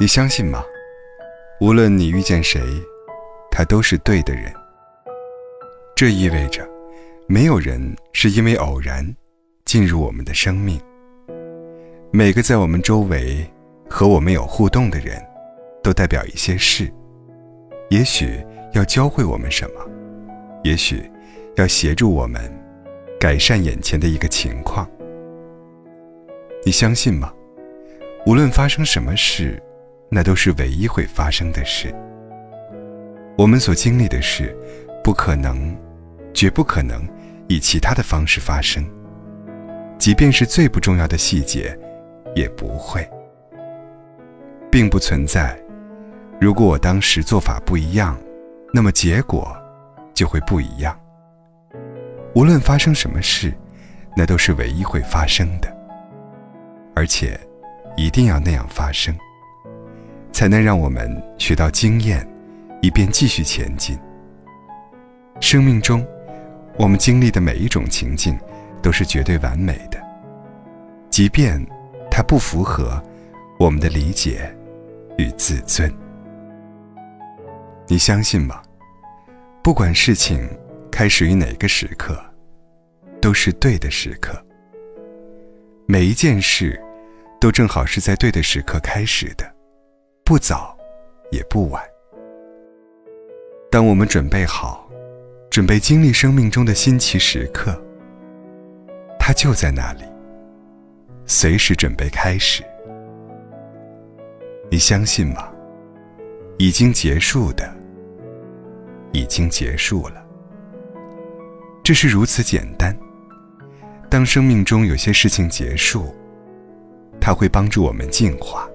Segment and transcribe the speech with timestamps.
[0.00, 0.64] 你相信吗？
[1.60, 2.58] 无论你遇见谁，
[3.50, 4.50] 他都是对的人。
[5.94, 6.66] 这意味着，
[7.28, 9.06] 没有人是因为偶然
[9.66, 10.80] 进入我们的生命。
[12.10, 13.46] 每个在我们周围
[13.90, 15.22] 和我们有互动的人，
[15.82, 16.90] 都代表一些事，
[17.90, 19.86] 也许要教会我们什么，
[20.64, 21.02] 也许
[21.56, 22.40] 要协助我们
[23.20, 24.90] 改善眼前的一个情况。
[26.64, 27.30] 你相信吗？
[28.24, 29.62] 无论发生什么事，
[30.10, 31.94] 那都是唯一会发生的事。
[33.38, 34.54] 我们所经历的事，
[35.02, 35.74] 不可能，
[36.34, 37.08] 绝不可能
[37.48, 38.84] 以其他的方式发生。
[39.96, 41.78] 即便是最不重要的细节，
[42.34, 43.08] 也不会，
[44.70, 45.58] 并不存在。
[46.40, 48.18] 如果我当时做法不一样，
[48.72, 49.56] 那么结果
[50.14, 50.98] 就会不一样。
[52.34, 53.52] 无论发生什么事，
[54.16, 55.68] 那都是唯一会发生的。
[56.94, 57.38] 而且，
[57.96, 59.14] 一定要那样发生，
[60.32, 62.26] 才能让我们学到经验，
[62.82, 63.98] 以便继续前进。
[65.40, 66.06] 生命中，
[66.76, 68.38] 我们经历的每一种情境，
[68.82, 70.00] 都是绝对完美的，
[71.10, 71.64] 即便
[72.10, 73.02] 它不符合
[73.58, 74.54] 我们的理解
[75.16, 75.92] 与自尊。
[77.86, 78.62] 你相信吗？
[79.62, 80.48] 不管事情
[80.90, 82.18] 开始于哪个时刻，
[83.20, 84.42] 都是对的时刻。
[85.86, 86.80] 每一件事，
[87.40, 89.44] 都正好是在对的时刻开始的，
[90.30, 90.78] 不早，
[91.32, 91.82] 也不晚。
[93.68, 94.88] 当我们准备好，
[95.50, 97.76] 准备经历生命中的新奇时刻，
[99.18, 100.04] 它就在那里，
[101.26, 102.62] 随时准备开始。
[104.70, 105.50] 你相信吗？
[106.58, 107.68] 已经结束的，
[109.10, 110.24] 已经结束了。
[111.82, 112.96] 这是如此简单。
[114.08, 116.14] 当生命中有些事情结束，
[117.20, 118.69] 它会帮助我们进化。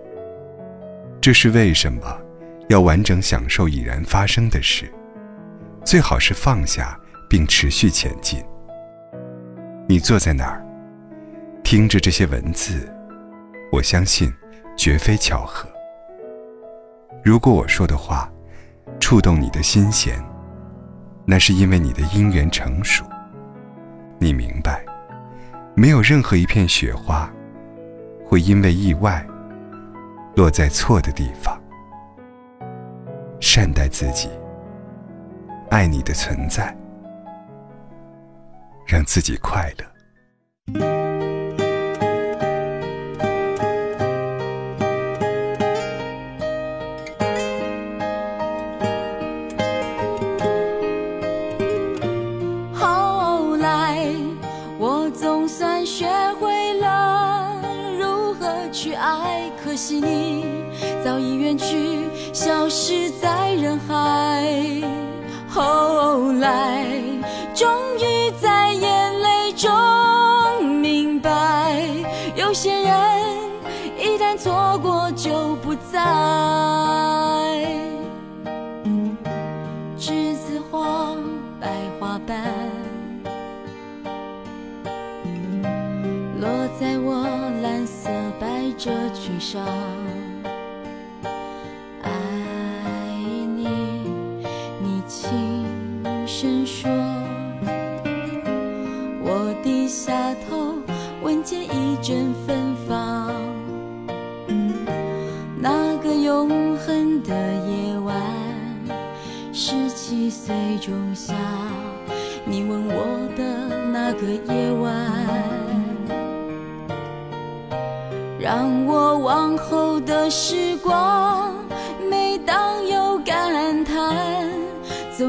[1.25, 2.01] 这是为什么
[2.69, 4.85] 要完整享受已然发生的事，
[5.83, 6.95] 最好是放下
[7.27, 8.45] 并持续前进。
[9.87, 10.63] 你坐在那儿，
[11.63, 12.87] 听着这些文字，
[13.71, 14.31] 我相信
[14.77, 15.67] 绝非巧合。
[17.23, 18.31] 如果我说的话
[18.99, 20.23] 触动你的心弦，
[21.25, 23.03] 那是因为你的因缘成熟。
[24.19, 24.85] 你明白。
[25.73, 27.27] 没有任何一片雪花，
[28.23, 29.25] 会因为意外
[30.35, 31.59] 落在错的地方。
[33.39, 34.29] 善待自己，
[35.69, 36.75] 爱你的存在，
[38.85, 41.04] 让自己快乐。
[63.65, 64.45] 人海。
[65.49, 66.85] 后来，
[67.55, 67.67] 终
[67.97, 71.81] 于在眼泪中明白，
[72.35, 72.93] 有些人
[73.97, 75.99] 一旦错过就不再。
[79.97, 81.15] 栀子花
[81.59, 81.67] 白
[81.99, 82.37] 花瓣，
[86.39, 86.47] 落
[86.79, 87.25] 在我
[87.63, 88.47] 蓝色百
[88.77, 89.65] 褶裙上。
[96.45, 96.91] 声说。
[99.23, 100.13] 我低下
[100.47, 100.75] 头，
[101.23, 103.31] 闻见一阵芬芳。
[105.59, 107.33] 那个永恒的
[107.65, 108.15] 夜晚，
[109.51, 111.33] 十七岁仲夏，
[112.45, 113.43] 你吻我的
[113.91, 114.93] 那个夜晚。
[118.39, 121.44] 让我往后的时光，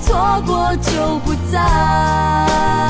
[0.00, 2.89] 错过就不再。